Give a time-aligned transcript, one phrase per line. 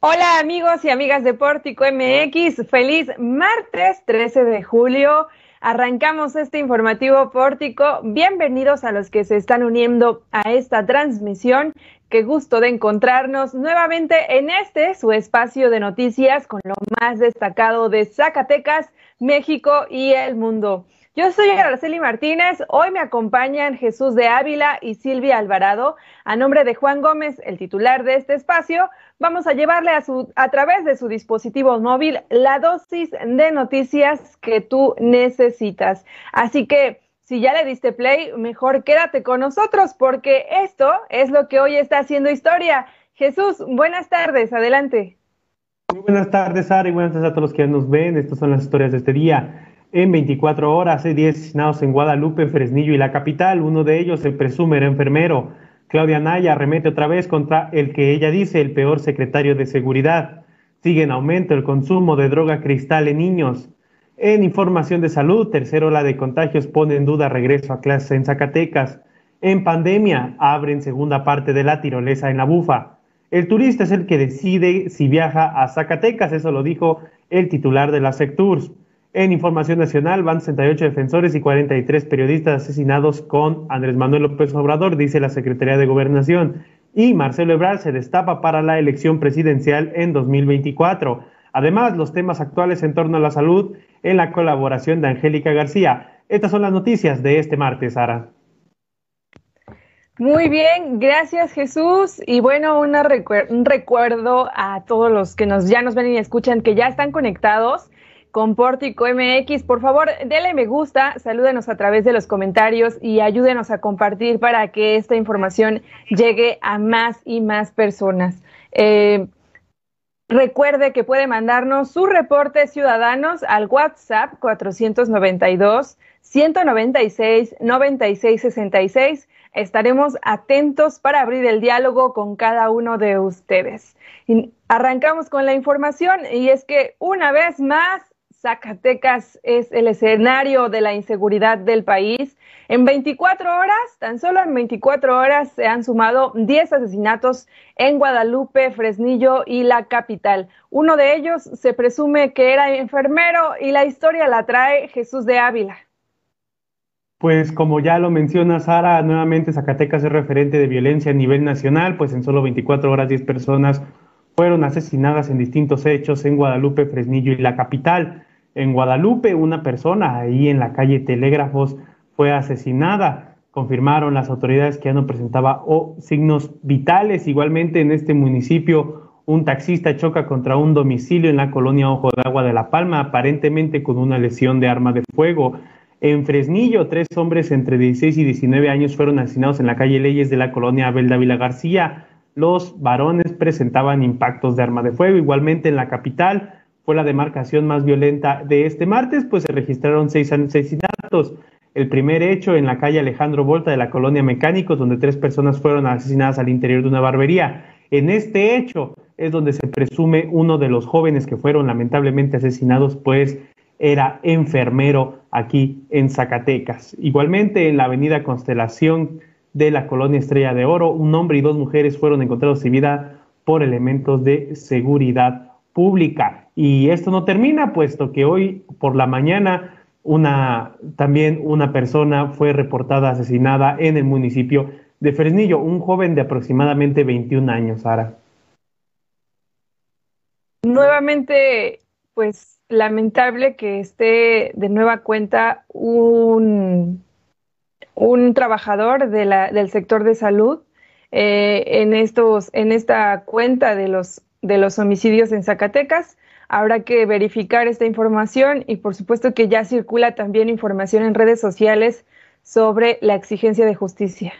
[0.00, 5.26] Hola amigos y amigas de Pórtico MX, feliz martes 13 de julio.
[5.60, 7.98] Arrancamos este informativo Pórtico.
[8.04, 11.72] Bienvenidos a los que se están uniendo a esta transmisión.
[12.10, 17.88] Qué gusto de encontrarnos nuevamente en este, su espacio de noticias con lo más destacado
[17.88, 20.86] de Zacatecas, México y el mundo.
[21.18, 25.96] Yo soy Araceli Martínez, hoy me acompañan Jesús de Ávila y Silvia Alvarado.
[26.24, 30.32] A nombre de Juan Gómez, el titular de este espacio, vamos a llevarle a, su,
[30.36, 36.04] a través de su dispositivo móvil la dosis de noticias que tú necesitas.
[36.32, 41.48] Así que si ya le diste play, mejor quédate con nosotros porque esto es lo
[41.48, 42.86] que hoy está haciendo historia.
[43.14, 45.18] Jesús, buenas tardes, adelante.
[45.92, 48.16] Muy buenas tardes, y buenas tardes a todos los que nos ven.
[48.16, 49.67] Estas son las historias de este día.
[49.90, 53.62] En 24 horas hay 10 asesinados en Guadalupe, Fresnillo y la capital.
[53.62, 55.52] Uno de ellos se presume era enfermero.
[55.86, 60.42] Claudia Naya arremete otra vez contra el que ella dice el peor secretario de seguridad.
[60.82, 63.70] Sigue en aumento el consumo de droga cristal en niños.
[64.18, 68.26] En información de salud, tercera ola de contagios pone en duda regreso a clases en
[68.26, 69.00] Zacatecas.
[69.40, 72.98] En pandemia, abren segunda parte de la tirolesa en la bufa.
[73.30, 77.90] El turista es el que decide si viaja a Zacatecas, eso lo dijo el titular
[77.90, 78.70] de la Secturs.
[79.14, 84.96] En Información Nacional van 68 defensores y 43 periodistas asesinados con Andrés Manuel López Obrador,
[84.96, 86.64] dice la Secretaría de Gobernación.
[86.94, 91.24] Y Marcelo Ebrard se destapa para la elección presidencial en 2024.
[91.54, 96.20] Además, los temas actuales en torno a la salud en la colaboración de Angélica García.
[96.28, 98.28] Estas son las noticias de este martes, Sara.
[100.18, 102.20] Muy bien, gracias Jesús.
[102.26, 106.74] Y bueno, un recuerdo a todos los que nos, ya nos ven y escuchan que
[106.74, 107.88] ya están conectados
[108.30, 109.62] con Pórtico MX.
[109.62, 114.38] Por favor, denle me gusta, salúdenos a través de los comentarios y ayúdenos a compartir
[114.38, 118.42] para que esta información llegue a más y más personas.
[118.72, 119.26] Eh,
[120.28, 129.28] recuerde que puede mandarnos sus reportes ciudadanos al WhatsApp 492 196 9666.
[129.54, 133.96] Estaremos atentos para abrir el diálogo con cada uno de ustedes.
[134.68, 138.02] arrancamos con la información y es que una vez más
[138.40, 142.36] Zacatecas es el escenario de la inseguridad del país.
[142.68, 148.70] En 24 horas, tan solo en 24 horas, se han sumado 10 asesinatos en Guadalupe,
[148.70, 150.48] Fresnillo y la capital.
[150.70, 155.40] Uno de ellos se presume que era enfermero y la historia la trae Jesús de
[155.40, 155.76] Ávila.
[157.18, 161.96] Pues como ya lo menciona Sara, nuevamente Zacatecas es referente de violencia a nivel nacional,
[161.96, 163.82] pues en solo 24 horas 10 personas
[164.36, 168.26] fueron asesinadas en distintos hechos en Guadalupe, Fresnillo y la capital.
[168.58, 171.76] En Guadalupe, una persona ahí en la calle Telégrafos
[172.16, 173.36] fue asesinada.
[173.52, 175.62] Confirmaron las autoridades que ya no presentaba
[176.00, 177.28] signos vitales.
[177.28, 182.22] Igualmente en este municipio, un taxista choca contra un domicilio en la colonia Ojo de
[182.24, 185.60] Agua de La Palma, aparentemente con una lesión de arma de fuego.
[186.00, 190.30] En Fresnillo, tres hombres entre 16 y 19 años fueron asesinados en la calle Leyes
[190.30, 192.08] de la colonia Abel Dávila García.
[192.34, 195.16] Los varones presentaban impactos de arma de fuego.
[195.16, 196.57] Igualmente en la capital,
[196.88, 201.34] fue la demarcación más violenta de este martes, pues se registraron seis asesinatos.
[201.74, 205.60] El primer hecho en la calle Alejandro Volta de la colonia Mecánicos, donde tres personas
[205.60, 207.66] fueron asesinadas al interior de una barbería.
[207.90, 212.96] En este hecho es donde se presume uno de los jóvenes que fueron lamentablemente asesinados,
[212.96, 213.38] pues
[213.78, 216.96] era enfermero aquí en Zacatecas.
[216.98, 219.20] Igualmente en la avenida Constelación
[219.52, 223.18] de la colonia Estrella de Oro, un hombre y dos mujeres fueron encontrados sin vida
[223.44, 226.47] por elementos de seguridad pública.
[226.60, 232.52] Y esto no termina, puesto que hoy por la mañana una, también una persona fue
[232.52, 238.14] reportada asesinada en el municipio de Fresnillo, un joven de aproximadamente 21 años, Sara.
[240.66, 241.78] Nuevamente,
[242.14, 247.04] pues lamentable que esté de nueva cuenta un,
[247.94, 250.58] un trabajador de la, del sector de salud
[251.12, 256.16] eh, en, estos, en esta cuenta de los, de los homicidios en Zacatecas.
[256.48, 261.40] Habrá que verificar esta información y por supuesto que ya circula también información en redes
[261.40, 262.06] sociales
[262.42, 264.32] sobre la exigencia de justicia.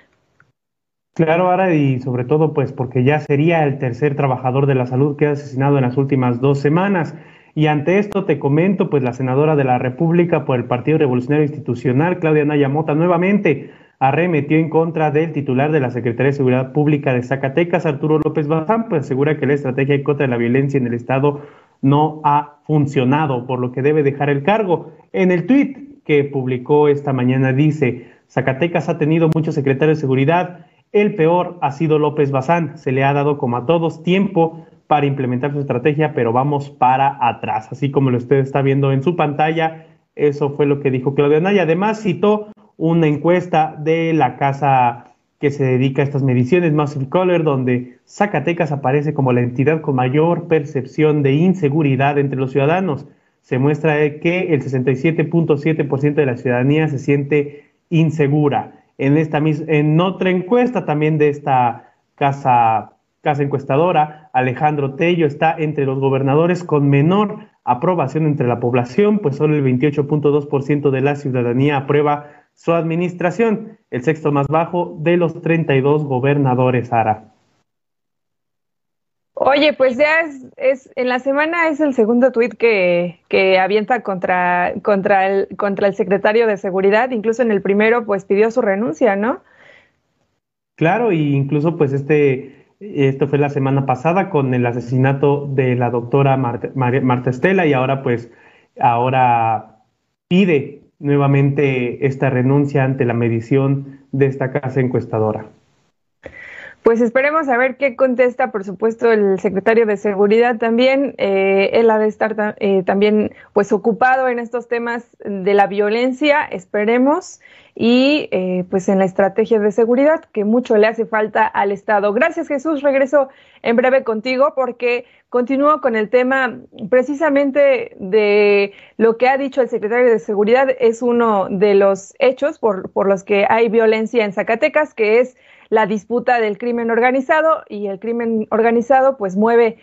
[1.15, 5.17] Claro, ahora y sobre todo pues porque ya sería el tercer trabajador de la salud
[5.17, 7.15] que ha asesinado en las últimas dos semanas.
[7.55, 11.45] Y ante esto te comento, pues la senadora de la República por el Partido Revolucionario
[11.45, 16.73] Institucional, Claudia Naya Mota, nuevamente arremetió en contra del titular de la Secretaría de Seguridad
[16.73, 20.87] Pública de Zacatecas, Arturo López Bazán, pues asegura que la estrategia contra la violencia en
[20.87, 21.43] el Estado
[21.83, 24.93] no ha funcionado, por lo que debe dejar el cargo.
[25.13, 30.67] En el tuit que publicó esta mañana dice, Zacatecas ha tenido muchos secretarios de seguridad,
[30.93, 35.07] el peor ha sido López Bazán, se le ha dado como a todos tiempo para
[35.07, 39.17] implementar su estrategia, pero vamos para atrás, así como lo usted está viendo en su
[39.17, 39.87] pantalla.
[40.15, 41.63] Eso fue lo que dijo Claudia Naya.
[41.63, 45.05] Además, citó una encuesta de la casa
[45.41, 49.97] que se dedica a estas mediciones, Massive Color, donde Zacatecas aparece como la entidad con
[49.97, 53.07] mayor percepción de inseguridad entre los ciudadanos.
[53.43, 58.73] Se muestra que el 67.7% de la ciudadanía se siente insegura.
[58.97, 65.85] En, esta, en otra encuesta también de esta casa, casa encuestadora, Alejandro Tello está entre
[65.85, 71.77] los gobernadores con menor aprobación entre la población, pues solo el 28.2% de la ciudadanía
[71.77, 77.33] aprueba su administración, el sexto más bajo de los 32 gobernadores, Ara.
[79.35, 84.03] Oye, pues ya es, es, en la semana es el segundo tuit que, que avienta
[84.03, 88.61] contra, contra, el, contra el secretario de Seguridad, incluso en el primero pues pidió su
[88.61, 89.41] renuncia, ¿no?
[90.75, 95.91] Claro, y incluso pues este, esto fue la semana pasada con el asesinato de la
[95.91, 98.33] doctora Marta, Marta Estela y ahora pues,
[98.81, 99.77] ahora
[100.27, 105.51] pide nuevamente esta renuncia ante la medición de esta casa encuestadora.
[106.83, 111.15] Pues esperemos a ver qué contesta, por supuesto, el secretario de Seguridad también.
[111.19, 116.45] Eh, él ha de estar eh, también pues ocupado en estos temas de la violencia,
[116.45, 117.41] esperemos,
[117.81, 122.13] y eh, pues en la estrategia de seguridad que mucho le hace falta al Estado.
[122.13, 123.29] Gracias Jesús, regreso
[123.63, 126.59] en breve contigo porque continúo con el tema
[126.91, 132.59] precisamente de lo que ha dicho el secretario de Seguridad, es uno de los hechos
[132.59, 135.37] por, por los que hay violencia en Zacatecas, que es
[135.71, 139.79] la disputa del crimen organizado y el crimen organizado pues mueve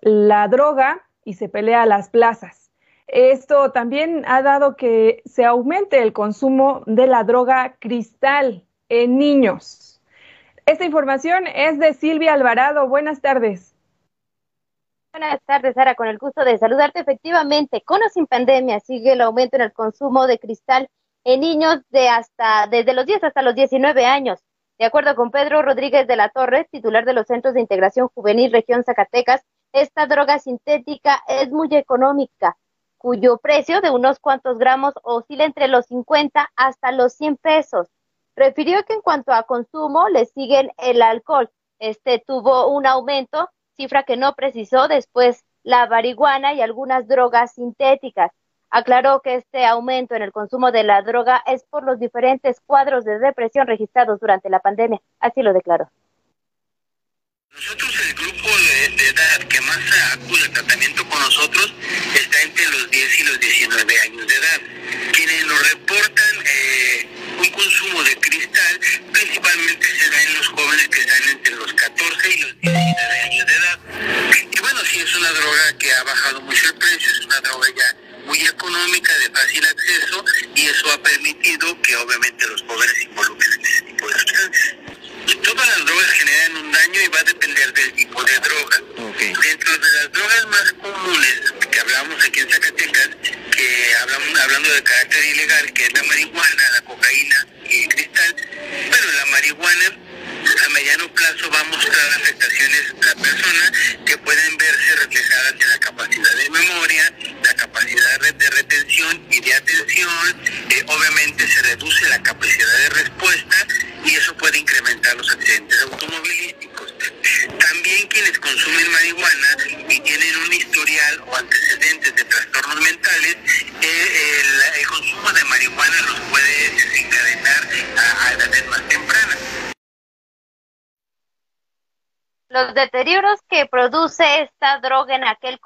[0.00, 2.70] la droga y se pelea a las plazas.
[3.06, 10.00] Esto también ha dado que se aumente el consumo de la droga cristal en niños.
[10.66, 12.88] Esta información es de Silvia Alvarado.
[12.88, 13.74] Buenas tardes.
[15.12, 15.94] Buenas tardes, Sara.
[15.94, 17.00] Con el gusto de saludarte.
[17.00, 20.90] Efectivamente, con o sin pandemia sigue el aumento en el consumo de cristal
[21.24, 24.40] en niños de hasta desde los 10 hasta los 19 años.
[24.78, 28.52] De acuerdo con Pedro Rodríguez de la Torre, titular de los Centros de Integración Juvenil
[28.52, 32.56] Región Zacatecas, esta droga sintética es muy económica,
[32.96, 37.88] cuyo precio de unos cuantos gramos oscila entre los 50 hasta los 100 pesos.
[38.36, 41.50] Refirió que en cuanto a consumo le siguen el alcohol.
[41.80, 48.30] Este tuvo un aumento, cifra que no precisó después la marihuana y algunas drogas sintéticas.
[48.70, 53.04] Aclaró que este aumento en el consumo de la droga es por los diferentes cuadros
[53.04, 55.00] de depresión registrados durante la pandemia.
[55.20, 55.90] Así lo declaró.
[57.54, 59.78] Nosotros el grupo de, edad que más
[60.12, 61.74] acude al tratamiento con nosotros
[62.14, 64.60] está entre los 10 y los 19 años de edad.
[65.12, 68.80] Quienes nos reportan eh, un consumo de cristal
[69.12, 73.46] principalmente se da en los jóvenes que están entre los 14 y los 19 años
[73.46, 73.78] de edad.
[74.52, 77.68] Y bueno, sí es una droga que ha bajado mucho el precio, es una droga
[77.76, 80.24] ya muy económica, de fácil acceso,
[80.54, 84.74] y eso ha permitido que obviamente los jóvenes se involucren en ese tipo de sustancias.
[85.42, 88.82] Todas las drogas generan un daño y va a depender del tipo de droga.
[89.18, 93.08] Dentro de las drogas más comunes que hablamos aquí en Zacatecas,
[93.56, 98.36] que hablamos, hablando de carácter ilegal, que es la marihuana, la cocaína y el cristal,
[98.90, 99.98] pero la marihuana
[100.38, 103.72] a mediano plazo va a mostrar afectaciones a la persona
[104.04, 107.12] que pueden verse reflejadas en la capacidad de memoria,
[107.44, 113.47] la capacidad de retención y de atención, eh, obviamente se reduce la capacidad de respuesta
[132.58, 135.60] Los deterioros que produce esta droga en aquel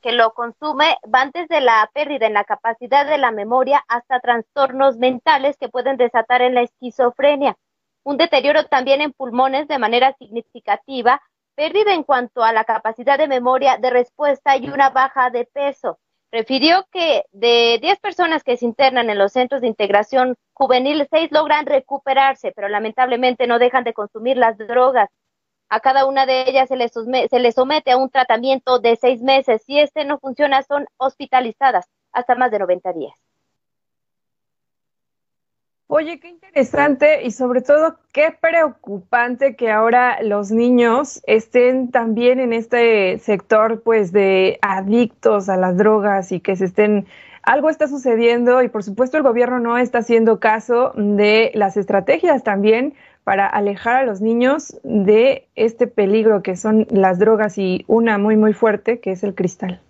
[0.00, 4.96] que lo consume van desde la pérdida en la capacidad de la memoria hasta trastornos
[4.96, 7.56] mentales que pueden desatar en la esquizofrenia.
[8.04, 11.20] Un deterioro también en pulmones de manera significativa,
[11.56, 15.98] pérdida en cuanto a la capacidad de memoria de respuesta y una baja de peso.
[16.30, 21.32] Refirió que de 10 personas que se internan en los centros de integración juvenil, 6
[21.32, 25.10] logran recuperarse, pero lamentablemente no dejan de consumir las drogas.
[25.68, 29.62] A cada una de ellas se les, se somete a un tratamiento de seis meses.
[29.66, 33.14] Si este no funciona, son hospitalizadas hasta más de 90 días.
[35.88, 42.52] Oye, qué interesante y sobre todo qué preocupante que ahora los niños estén también en
[42.52, 47.06] este sector pues de adictos a las drogas y que se estén
[47.42, 52.42] algo está sucediendo y por supuesto el gobierno no está haciendo caso de las estrategias
[52.42, 52.94] también
[53.26, 58.36] para alejar a los niños de este peligro que son las drogas y una muy,
[58.36, 59.80] muy fuerte que es el cristal.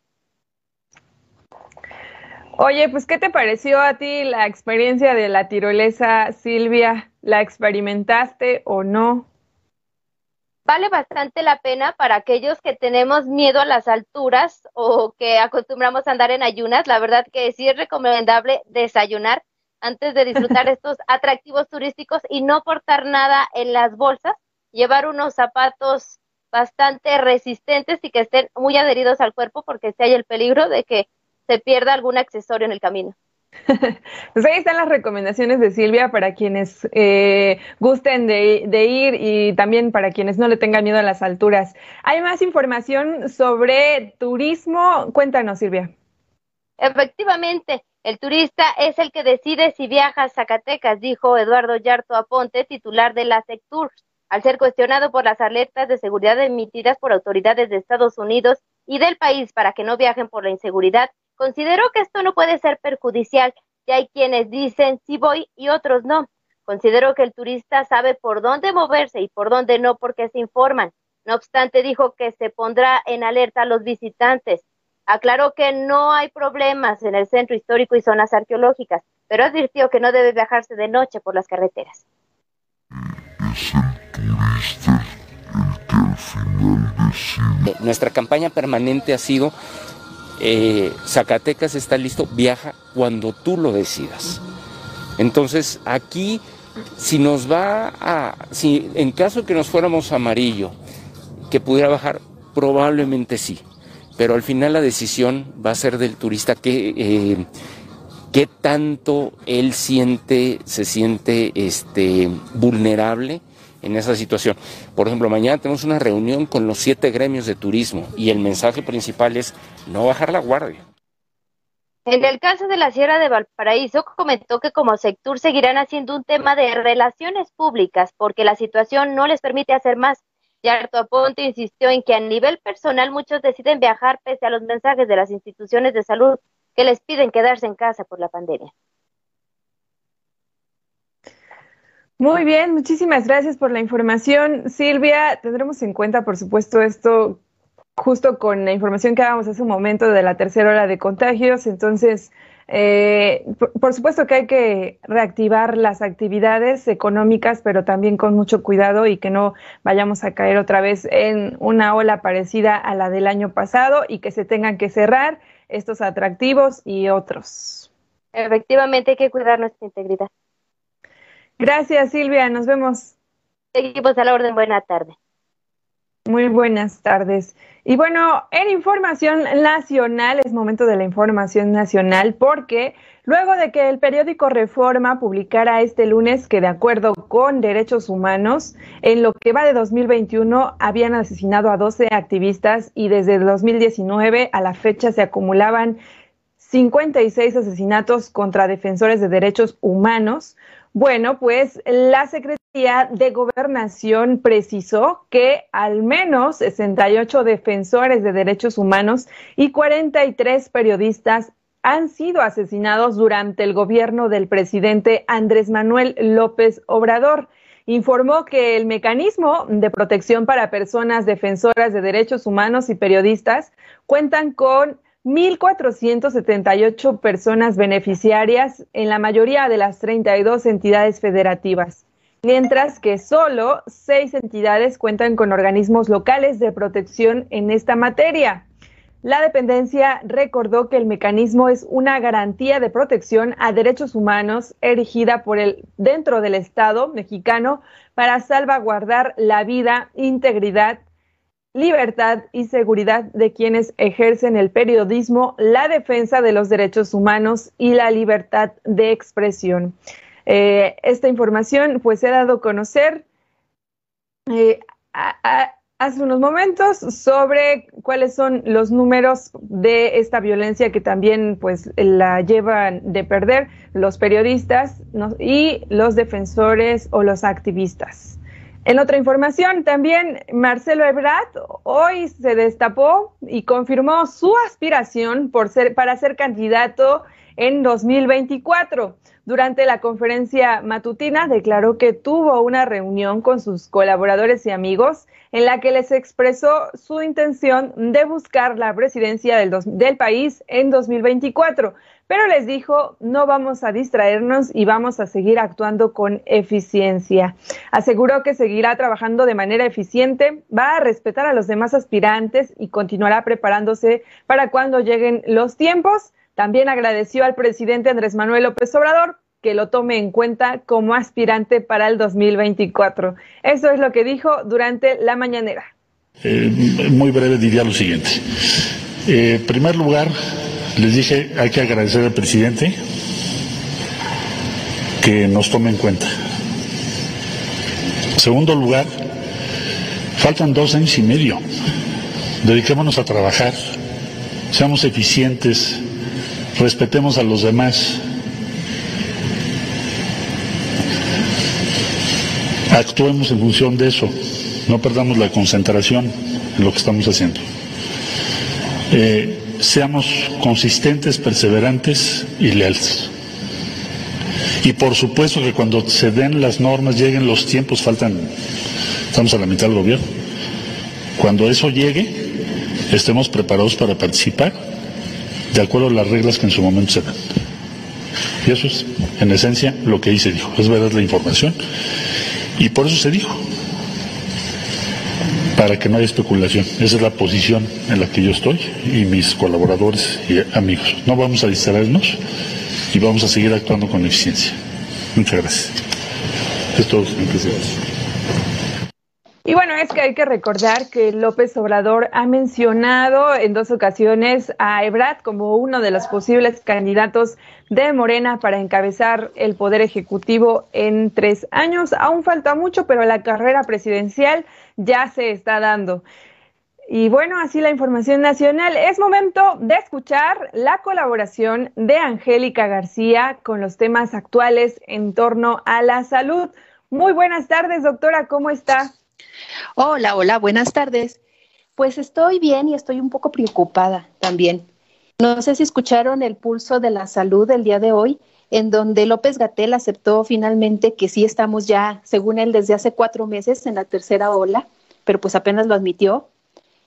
[2.58, 7.12] Oye, pues, ¿qué te pareció a ti la experiencia de la tirolesa, Silvia?
[7.20, 9.26] ¿La experimentaste o no?
[10.64, 16.06] Vale bastante la pena para aquellos que tenemos miedo a las alturas o que acostumbramos
[16.06, 16.86] a andar en ayunas.
[16.86, 19.42] La verdad que sí es recomendable desayunar
[19.82, 24.32] antes de disfrutar estos atractivos turísticos y no portar nada en las bolsas,
[24.72, 26.20] llevar unos zapatos
[26.50, 30.84] bastante resistentes y que estén muy adheridos al cuerpo porque si hay el peligro de
[30.84, 31.06] que
[31.46, 33.14] se pierda algún accesorio en el camino.
[34.34, 39.54] pues ahí están las recomendaciones de Silvia para quienes eh, gusten de, de, ir y
[39.54, 41.74] también para quienes no le tengan miedo a las alturas.
[42.02, 45.10] Hay más información sobre turismo.
[45.12, 45.90] Cuéntanos, Silvia.
[46.78, 52.64] Efectivamente, el turista es el que decide si viaja a Zacatecas, dijo Eduardo Yarto Aponte,
[52.64, 53.90] titular de la Sectur,
[54.28, 58.98] al ser cuestionado por las alertas de seguridad emitidas por autoridades de Estados Unidos y
[58.98, 62.78] del país para que no viajen por la inseguridad Considero que esto no puede ser
[62.78, 63.54] perjudicial,
[63.86, 66.28] ya hay quienes dicen sí voy y otros no.
[66.64, 70.90] Considero que el turista sabe por dónde moverse y por dónde no porque se informan.
[71.24, 74.62] No obstante, dijo que se pondrá en alerta a los visitantes.
[75.04, 80.00] Aclaró que no hay problemas en el centro histórico y zonas arqueológicas, pero advirtió que
[80.00, 82.06] no debe viajarse de noche por las carreteras.
[83.52, 85.04] Es el turista
[85.54, 87.74] el que al final decide.
[87.84, 89.52] Nuestra campaña permanente ha sido
[90.40, 94.40] eh, Zacatecas está listo, viaja cuando tú lo decidas.
[95.18, 96.40] Entonces, aquí,
[96.96, 100.72] si nos va a, si en caso que nos fuéramos amarillo,
[101.50, 102.20] que pudiera bajar,
[102.54, 103.60] probablemente sí,
[104.16, 106.94] pero al final la decisión va a ser del turista que...
[106.96, 107.46] Eh,
[108.32, 113.40] qué tanto él siente, se siente este, vulnerable
[113.86, 114.56] en esa situación.
[114.94, 118.82] Por ejemplo, mañana tenemos una reunión con los siete gremios de turismo y el mensaje
[118.82, 119.54] principal es
[119.86, 120.80] no bajar la guardia.
[122.04, 126.22] En el caso de la Sierra de Valparaíso, comentó que como sector seguirán haciendo un
[126.22, 130.22] tema de relaciones públicas porque la situación no les permite hacer más.
[130.62, 135.08] Yarto Aponte insistió en que a nivel personal muchos deciden viajar pese a los mensajes
[135.08, 136.38] de las instituciones de salud
[136.76, 138.72] que les piden quedarse en casa por la pandemia.
[142.18, 145.38] Muy bien, muchísimas gracias por la información, Silvia.
[145.42, 147.40] Tendremos en cuenta, por supuesto, esto
[147.94, 151.66] justo con la información que dábamos hace un momento de la tercera hora de contagios.
[151.66, 152.30] Entonces,
[152.68, 153.44] eh,
[153.80, 159.18] por, supuesto que hay que reactivar las actividades económicas, pero también con mucho cuidado y
[159.18, 163.52] que no vayamos a caer otra vez en una ola parecida a la del año
[163.52, 167.92] pasado y que se tengan que cerrar estos atractivos y otros.
[168.32, 170.28] Efectivamente, hay que cuidar nuestra integridad.
[171.58, 172.48] Gracias, Silvia.
[172.48, 173.14] Nos vemos.
[173.72, 174.54] Seguimos a la orden.
[174.54, 175.16] Buena tarde.
[176.26, 177.54] Muy buenas tardes.
[177.84, 183.88] Y bueno, en información nacional, es momento de la información nacional porque luego de que
[183.88, 189.52] el periódico Reforma publicara este lunes que de acuerdo con derechos humanos, en lo que
[189.52, 195.22] va de 2021 habían asesinado a 12 activistas y desde 2019 a la fecha se
[195.22, 195.98] acumulaban
[196.56, 200.56] 56 asesinatos contra defensores de derechos humanos,
[200.96, 209.28] bueno, pues la Secretaría de Gobernación precisó que al menos 68 defensores de derechos humanos
[209.56, 217.50] y 43 periodistas han sido asesinados durante el gobierno del presidente Andrés Manuel López Obrador.
[217.84, 223.70] Informó que el mecanismo de protección para personas defensoras de derechos humanos y periodistas
[224.06, 232.06] cuentan con 1.478 personas beneficiarias en la mayoría de las 32 entidades federativas,
[232.44, 238.66] mientras que solo seis entidades cuentan con organismos locales de protección en esta materia.
[239.22, 245.42] La dependencia recordó que el mecanismo es una garantía de protección a derechos humanos erigida
[245.42, 247.82] por el dentro del Estado mexicano
[248.14, 251.00] para salvaguardar la vida, integridad,
[251.76, 257.94] libertad y seguridad de quienes ejercen el periodismo, la defensa de los derechos humanos y
[257.94, 259.94] la libertad de expresión.
[260.46, 263.26] Eh, esta información pues se ha dado a conocer
[264.50, 264.80] eh,
[265.98, 272.40] hace unos momentos sobre cuáles son los números de esta violencia que también pues la
[272.40, 275.02] llevan de perder los periodistas
[275.38, 278.38] y los defensores o los activistas.
[278.86, 281.48] En otra información, también Marcelo Ebrard
[281.82, 287.24] hoy se destapó y confirmó su aspiración por ser, para ser candidato
[287.56, 289.16] en 2024.
[289.44, 295.64] Durante la conferencia matutina declaró que tuvo una reunión con sus colaboradores y amigos en
[295.64, 301.94] la que les expresó su intención de buscar la presidencia del, del país en 2024
[302.26, 307.54] pero les dijo, no vamos a distraernos y vamos a seguir actuando con eficiencia.
[307.92, 312.88] Aseguró que seguirá trabajando de manera eficiente, va a respetar a los demás aspirantes y
[312.88, 316.32] continuará preparándose para cuando lleguen los tiempos.
[316.54, 321.80] También agradeció al presidente Andrés Manuel López Obrador que lo tome en cuenta como aspirante
[321.80, 323.34] para el 2024.
[323.62, 325.84] Eso es lo que dijo durante la mañanera.
[326.44, 326.70] Eh,
[327.10, 328.30] muy breve diría lo siguiente.
[329.26, 330.28] Eh, en primer lugar,
[330.96, 332.94] les dije, hay que agradecer al presidente
[335.22, 336.26] que nos tome en cuenta.
[338.36, 339.06] Segundo lugar,
[340.38, 341.58] faltan dos años y medio.
[342.64, 343.74] Dediquémonos a trabajar,
[344.70, 345.96] seamos eficientes,
[346.78, 348.14] respetemos a los demás.
[352.92, 354.30] Actuemos en función de eso,
[354.88, 356.30] no perdamos la concentración
[356.78, 357.60] en lo que estamos haciendo.
[359.12, 360.26] Eh, seamos
[360.62, 363.30] consistentes, perseverantes y leales.
[364.84, 368.38] Y por supuesto que cuando se den las normas, lleguen los tiempos, faltan,
[369.28, 370.24] estamos a la mitad del gobierno.
[371.38, 372.28] Cuando eso llegue,
[373.12, 374.72] estemos preparados para participar
[375.74, 377.34] de acuerdo a las reglas que en su momento se dan.
[378.66, 379.04] Y eso es,
[379.40, 380.72] en esencia, lo que ahí se dijo.
[380.78, 381.74] Es verdad la información.
[382.78, 383.56] Y por eso se dijo
[385.76, 386.84] para que no haya especulación.
[387.00, 391.16] Esa es la posición en la que yo estoy y mis colaboradores y amigos.
[391.26, 392.36] No vamos a distraernos
[393.12, 394.72] y vamos a seguir actuando con eficiencia.
[395.36, 395.90] Muchas gracias.
[396.98, 397.22] Es todo.
[397.22, 398.15] Y
[399.76, 405.04] bueno, es que hay que recordar que López Obrador ha mencionado en dos ocasiones a
[405.04, 407.58] Ebrad como uno de los posibles candidatos
[407.90, 412.14] de Morena para encabezar el Poder Ejecutivo en tres años.
[412.14, 414.64] Aún falta mucho, pero la carrera presidencial
[414.96, 416.24] ya se está dando.
[417.06, 418.96] Y bueno, así la información nacional.
[418.96, 425.82] Es momento de escuchar la colaboración de Angélica García con los temas actuales en torno
[425.84, 426.70] a la salud.
[427.10, 429.12] Muy buenas tardes, doctora, ¿cómo está?
[429.94, 431.40] Hola, hola, buenas tardes.
[431.94, 434.86] Pues estoy bien y estoy un poco preocupada también.
[435.38, 438.38] No sé si escucharon el pulso de la salud del día de hoy,
[438.70, 443.46] en donde López Gatel aceptó finalmente que sí estamos ya, según él, desde hace cuatro
[443.46, 444.88] meses en la tercera ola,
[445.24, 446.48] pero pues apenas lo admitió.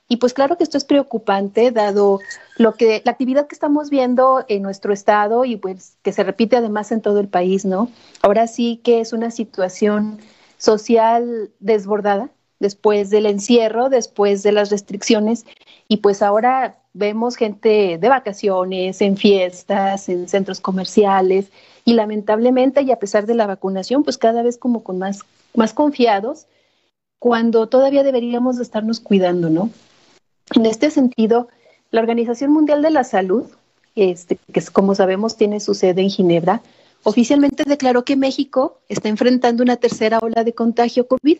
[0.07, 2.19] Y pues claro que esto es preocupante, dado
[2.57, 6.57] lo que la actividad que estamos viendo en nuestro estado y pues que se repite
[6.57, 7.89] además en todo el país, ¿no?
[8.23, 10.19] Ahora sí que es una situación
[10.57, 15.45] social desbordada después del encierro, después de las restricciones
[15.87, 21.47] y pues ahora vemos gente de vacaciones, en fiestas, en centros comerciales
[21.85, 25.21] y lamentablemente y a pesar de la vacunación, pues cada vez como con más,
[25.55, 26.45] más confiados,
[27.17, 29.69] cuando todavía deberíamos de estarnos cuidando, ¿no?
[30.55, 31.47] En este sentido,
[31.91, 33.45] la Organización Mundial de la Salud,
[33.95, 36.61] este, que como sabemos tiene su sede en Ginebra,
[37.03, 41.39] oficialmente declaró que México está enfrentando una tercera ola de contagio COVID.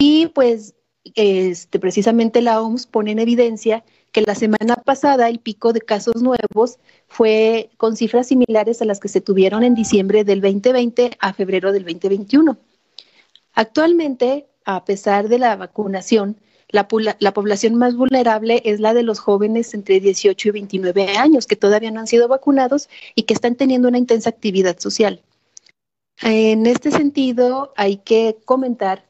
[0.00, 0.74] Y pues
[1.14, 6.22] este, precisamente la OMS pone en evidencia que la semana pasada el pico de casos
[6.22, 11.32] nuevos fue con cifras similares a las que se tuvieron en diciembre del 2020 a
[11.32, 12.56] febrero del 2021.
[13.54, 16.36] Actualmente, a pesar de la vacunación,
[16.70, 16.86] la,
[17.18, 21.56] la, población más vulnerable es la de los jóvenes entre 18 y 29 años que
[21.56, 25.22] todavía no han sido vacunados y que están teniendo una intensa actividad social.
[26.20, 29.07] En este sentido, hay que comentar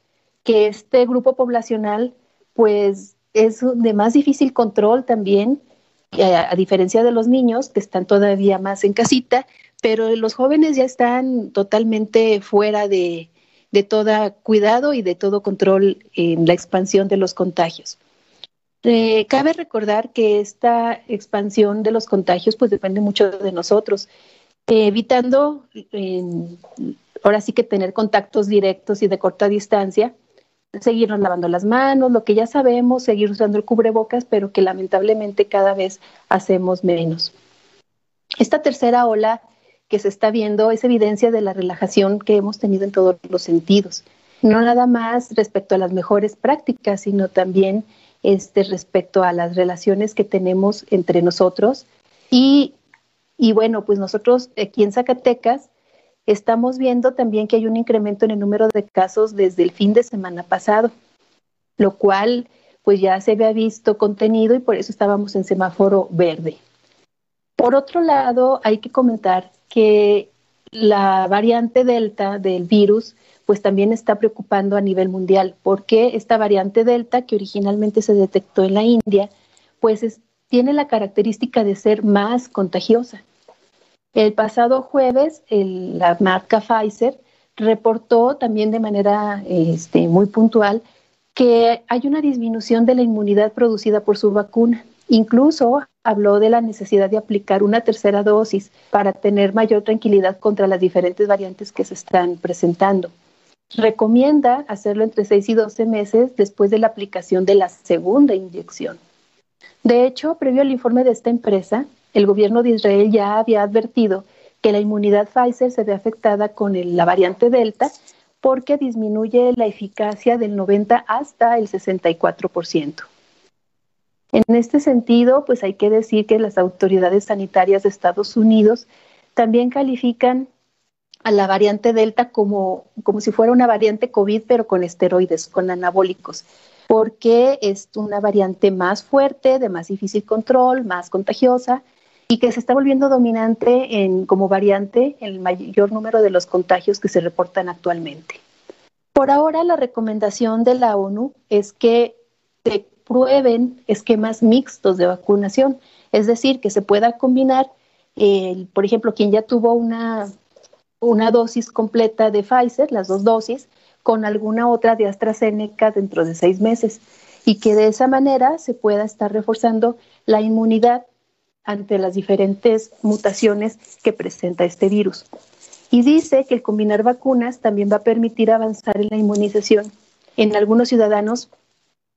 [0.49, 2.15] que este grupo poblacional,
[2.55, 5.61] pues es de más difícil control también
[6.13, 9.47] a, diferencia de los niños que están todavía más en casita,
[9.83, 13.29] pero los jóvenes ya están totalmente fuera de,
[13.73, 14.11] de todo
[14.43, 17.99] cuidado y de todo control en la expansión de los contagios.
[18.85, 24.09] Eh, cabe recordar que esta expansión de los contagios pues depende mucho de nosotros,
[24.67, 25.67] evitando
[27.23, 30.15] ahora sí que tener contactos directos y de corta distancia,
[30.81, 35.47] seguirnos lavando las manos, lo que ya sabemos, seguir usando el cubrebocas, pero que lamentablemente
[35.47, 37.33] cada vez hacemos menos.
[38.39, 39.41] Esta tercera ola
[39.89, 43.43] que se está viendo es evidencia de la relajación que hemos tenido en todos los
[43.43, 44.05] sentidos,
[44.43, 47.85] no nada más respecto a las mejores prácticas, sino también
[48.23, 51.87] este, respecto a las relaciones que tenemos entre nosotros.
[52.31, 52.75] Y,
[53.39, 55.71] y bueno, pues nosotros aquí en Zacatecas
[56.29, 59.95] estamos viendo también que hay un incremento en el número de casos desde el fin
[59.95, 60.91] de semana pasado,
[61.79, 62.49] lo cual
[62.83, 66.59] pues ya se había visto contenido y por eso estábamos en semáforo verde.
[67.57, 70.31] Por otro lado, hay que comentar que
[70.71, 76.85] la variante Delta del virus pues también está preocupando a nivel mundial, porque esta variante
[76.85, 79.31] Delta, que originalmente se detectó en la India,
[79.81, 83.23] pues tiene la característica de ser más contagiosa.
[84.15, 87.21] El pasado jueves, la marca Pfizer
[87.57, 90.83] reportó también de manera este, muy puntual
[91.35, 94.85] que hay una disminución de la inmunidad producida por su vacuna.
[95.09, 100.67] Incluso habló de la necesidad de aplicar una tercera dosis para tener mayor tranquilidad contra
[100.67, 103.11] las diferentes variantes que se están presentando.
[103.77, 108.99] Recomienda hacerlo entre 6 y 12 meses después de la aplicación de la segunda inyección.
[109.83, 114.25] De hecho, previo al informe de esta empresa, el gobierno de Israel ya había advertido
[114.61, 117.91] que la inmunidad Pfizer se ve afectada con la variante Delta
[118.41, 123.05] porque disminuye la eficacia del 90 hasta el 64%.
[124.31, 128.87] En este sentido, pues hay que decir que las autoridades sanitarias de Estados Unidos
[129.35, 130.49] también califican
[131.25, 135.71] a la variante Delta como, como si fuera una variante COVID, pero con esteroides, con
[135.71, 136.45] anabólicos,
[136.87, 141.83] porque es una variante más fuerte, de más difícil control, más contagiosa
[142.29, 146.45] y que se está volviendo dominante en, como variante en el mayor número de los
[146.45, 148.41] contagios que se reportan actualmente.
[149.15, 152.15] Por ahora, la recomendación de la ONU es que
[152.65, 155.79] se prueben esquemas mixtos de vacunación,
[156.13, 157.71] es decir, que se pueda combinar,
[158.75, 160.29] por ejemplo, quien ya tuvo una,
[161.01, 163.69] una dosis completa de Pfizer, las dos dosis,
[164.03, 167.01] con alguna otra de AstraZeneca dentro de seis meses
[167.45, 171.07] y que de esa manera se pueda estar reforzando la inmunidad
[171.65, 175.27] ante las diferentes mutaciones que presenta este virus.
[175.91, 179.91] Y dice que el combinar vacunas también va a permitir avanzar en la inmunización
[180.37, 181.51] en algunos ciudadanos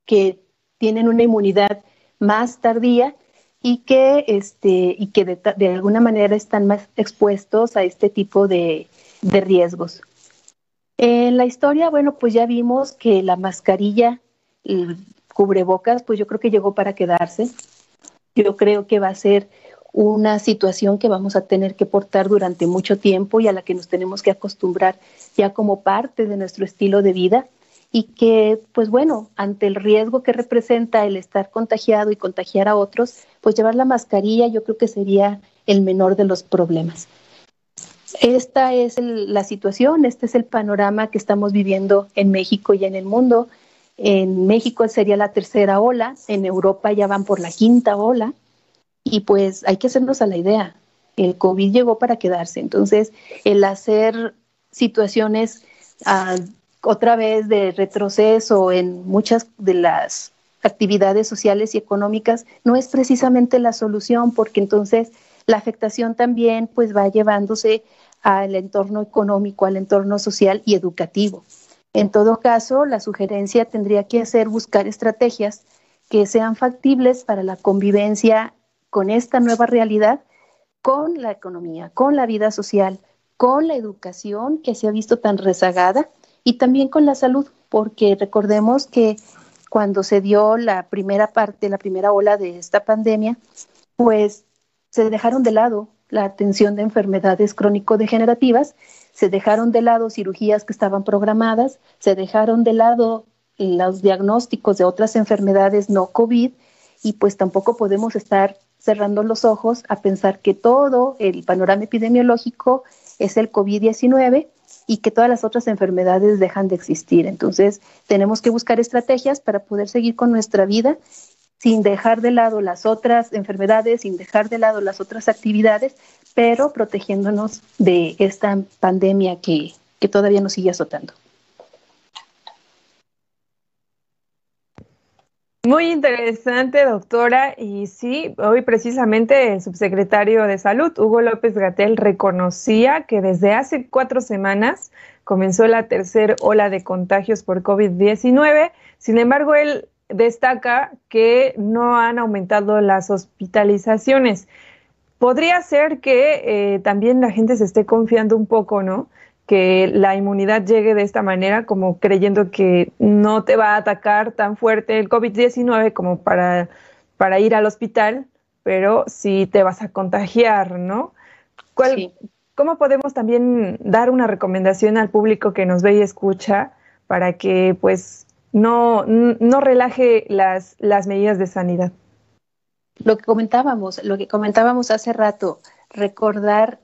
[0.05, 0.39] que
[0.77, 1.83] tienen una inmunidad
[2.19, 3.15] más tardía
[3.61, 8.87] y que, este, y que de, alguna manera están más expuestos a este tipo de,
[9.21, 10.01] de riesgos.
[10.97, 14.21] En la historia, bueno, pues ya vimos que la mascarilla,
[15.33, 17.49] cubrebocas, pues yo creo que llegó para quedarse.
[18.35, 19.49] Yo creo que va a ser
[19.93, 23.73] una situación que vamos a tener que portar durante mucho tiempo y a la que
[23.73, 24.99] nos tenemos que acostumbrar
[25.35, 27.47] ya como parte de nuestro estilo de vida
[27.91, 32.77] y que, pues bueno, ante el riesgo que representa el estar contagiado y contagiar a
[32.77, 37.07] otros, pues llevar la mascarilla yo creo que sería el menor de los problemas.
[38.21, 42.95] Esta es la situación, este es el panorama que estamos viviendo en México y en
[42.95, 43.47] el mundo.
[43.97, 48.33] En México sería la tercera ola, en Europa ya van por la quinta ola
[49.03, 50.75] y pues hay que hacernos a la idea,
[51.17, 53.11] el COVID llegó para quedarse, entonces
[53.43, 54.33] el hacer
[54.71, 55.63] situaciones
[56.05, 56.35] ah,
[56.83, 60.31] otra vez de retroceso en muchas de las
[60.63, 65.11] actividades sociales y económicas no es precisamente la solución porque entonces
[65.45, 67.83] la afectación también pues va llevándose
[68.21, 71.43] al entorno económico, al entorno social y educativo.
[71.93, 75.63] En todo caso, la sugerencia tendría que ser buscar estrategias
[76.09, 78.53] que sean factibles para la convivencia
[78.89, 80.21] con esta nueva realidad,
[80.81, 82.99] con la economía, con la vida social,
[83.37, 86.09] con la educación que se ha visto tan rezagada
[86.43, 89.15] y también con la salud, porque recordemos que
[89.69, 93.37] cuando se dio la primera parte, la primera ola de esta pandemia,
[93.95, 94.43] pues
[94.89, 98.75] se dejaron de lado la atención de enfermedades crónico-degenerativas,
[99.13, 103.25] se dejaron de lado cirugías que estaban programadas, se dejaron de lado
[103.57, 106.51] los diagnósticos de otras enfermedades no COVID
[107.03, 112.83] y pues tampoco podemos estar cerrando los ojos a pensar que todo el panorama epidemiológico
[113.19, 114.47] es el COVID-19
[114.87, 117.27] y que todas las otras enfermedades dejan de existir.
[117.27, 120.97] Entonces, tenemos que buscar estrategias para poder seguir con nuestra vida
[121.61, 125.95] sin dejar de lado las otras enfermedades, sin dejar de lado las otras actividades,
[126.33, 131.13] pero protegiéndonos de esta pandemia que, que todavía nos sigue azotando.
[135.63, 137.53] Muy interesante, doctora.
[137.55, 143.87] Y sí, hoy precisamente el subsecretario de Salud, Hugo López Gatel, reconocía que desde hace
[143.87, 144.91] cuatro semanas
[145.23, 148.71] comenzó la tercera ola de contagios por COVID-19.
[148.97, 154.47] Sin embargo, él destaca que no han aumentado las hospitalizaciones.
[155.19, 159.07] Podría ser que eh, también la gente se esté confiando un poco, ¿no?
[159.51, 164.31] que la inmunidad llegue de esta manera, como creyendo que no te va a atacar
[164.31, 166.69] tan fuerte el COVID-19 como para,
[167.17, 168.27] para ir al hospital,
[168.63, 171.13] pero sí te vas a contagiar, ¿no?
[172.55, 176.71] ¿Cómo podemos también dar una recomendación al público que nos ve y escucha
[177.07, 181.91] para que pues no, no relaje las, las medidas de sanidad?
[183.03, 185.59] Lo que comentábamos, lo que comentábamos hace rato,
[185.89, 186.79] recordar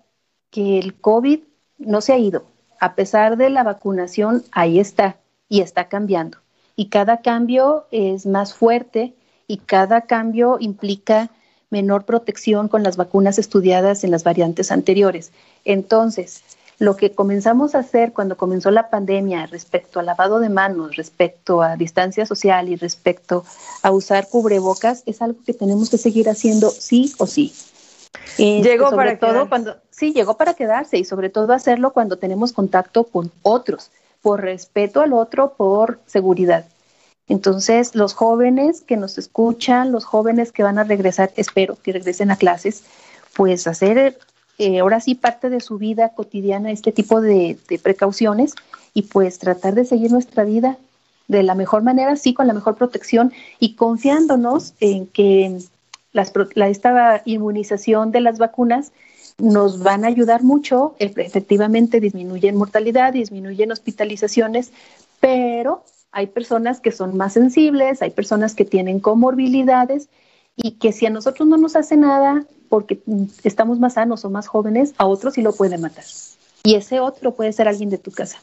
[0.50, 1.42] que el COVID
[1.78, 2.46] no se ha ido,
[2.80, 5.18] a pesar de la vacunación, ahí está
[5.50, 6.40] y está cambiando.
[6.76, 9.14] Y cada cambio es más fuerte
[9.48, 11.30] y cada cambio implica
[11.70, 15.32] menor protección con las vacunas estudiadas en las variantes anteriores.
[15.66, 16.44] Entonces,
[16.80, 21.62] lo que comenzamos a hacer cuando comenzó la pandemia respecto al lavado de manos, respecto
[21.62, 23.44] a distancia social y respecto
[23.82, 27.54] a usar cubrebocas es algo que tenemos que seguir haciendo sí o sí.
[28.38, 32.54] Este, llegó para todo cuando sí llegó para quedarse y sobre todo hacerlo cuando tenemos
[32.54, 33.90] contacto con otros,
[34.22, 36.66] por respeto al otro, por seguridad.
[37.28, 42.32] Entonces, los jóvenes que nos escuchan, los jóvenes que van a regresar, espero que regresen
[42.32, 42.84] a clases,
[43.36, 44.18] pues hacer
[44.58, 48.56] eh, ahora sí parte de su vida cotidiana este tipo de, precauciones
[48.94, 50.78] y pues tratar de seguir nuestra vida
[51.28, 55.60] de la mejor manera, sí, con la mejor protección y confiándonos en que
[56.14, 58.92] la, esta inmunización de las vacunas
[59.38, 64.72] nos van a ayudar mucho, efectivamente disminuyen mortalidad, disminuyen hospitalizaciones,
[65.20, 70.10] pero hay personas que son más sensibles, hay personas que tienen comorbilidades
[70.56, 73.00] y que si a nosotros no nos hace nada porque
[73.44, 76.06] estamos más sanos o más jóvenes, a otros sí lo puede matar.
[76.64, 78.40] Y ese otro puede ser alguien de tu casa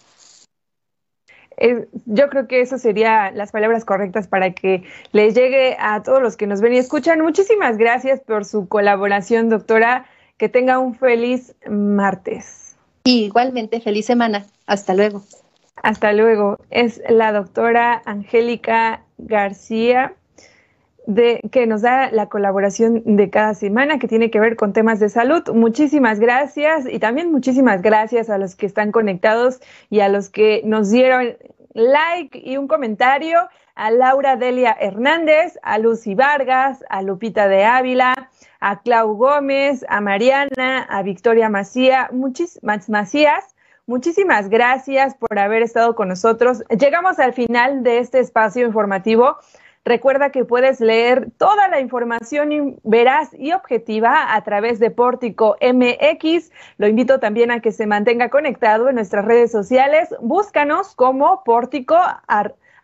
[2.06, 6.36] yo creo que eso serían las palabras correctas para que les llegue a todos los
[6.36, 7.20] que nos ven y escuchan.
[7.20, 10.06] Muchísimas gracias por su colaboración, doctora.
[10.36, 12.76] Que tenga un feliz martes.
[13.04, 14.46] igualmente, feliz semana.
[14.66, 15.22] Hasta luego.
[15.76, 16.58] Hasta luego.
[16.70, 20.14] Es la doctora Angélica García.
[21.06, 25.00] De, que nos da la colaboración de cada semana que tiene que ver con temas
[25.00, 25.42] de salud.
[25.52, 30.62] Muchísimas gracias y también muchísimas gracias a los que están conectados y a los que
[30.64, 31.36] nos dieron
[31.74, 38.30] like y un comentario, a Laura Delia Hernández, a Lucy Vargas, a Lupita de Ávila,
[38.60, 42.08] a Clau Gómez, a Mariana, a Victoria Macía,
[42.88, 43.54] Macías.
[43.86, 46.62] Muchísimas gracias por haber estado con nosotros.
[46.70, 49.36] Llegamos al final de este espacio informativo.
[49.84, 56.50] Recuerda que puedes leer toda la información veraz y objetiva a través de Pórtico MX.
[56.78, 60.08] Lo invito también a que se mantenga conectado en nuestras redes sociales.
[60.20, 61.96] Búscanos como Pórtico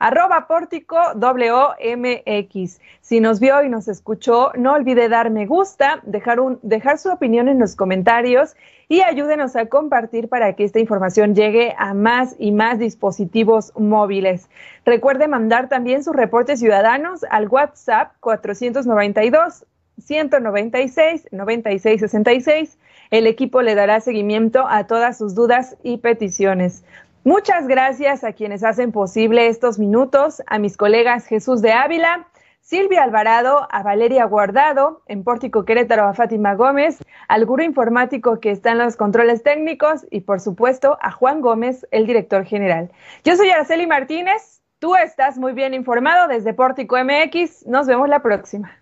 [0.00, 2.80] arroba pórtico WMX.
[3.02, 7.48] Si nos vio y nos escuchó, no olvide dar me gusta, dejar, dejar su opinión
[7.48, 8.56] en los comentarios
[8.88, 14.48] y ayúdenos a compartir para que esta información llegue a más y más dispositivos móviles.
[14.84, 19.66] Recuerde mandar también sus reportes ciudadanos al WhatsApp 492
[19.98, 22.78] 196 9666.
[23.10, 26.84] El equipo le dará seguimiento a todas sus dudas y peticiones.
[27.24, 32.28] Muchas gracias a quienes hacen posible estos minutos, a mis colegas Jesús de Ávila,
[32.62, 38.50] Silvia Alvarado, a Valeria Guardado, en Pórtico Querétaro a Fátima Gómez, al gurú informático que
[38.50, 42.90] está en los controles técnicos y por supuesto a Juan Gómez, el director general.
[43.22, 48.22] Yo soy Araceli Martínez, tú estás muy bien informado desde Pórtico MX, nos vemos la
[48.22, 48.80] próxima.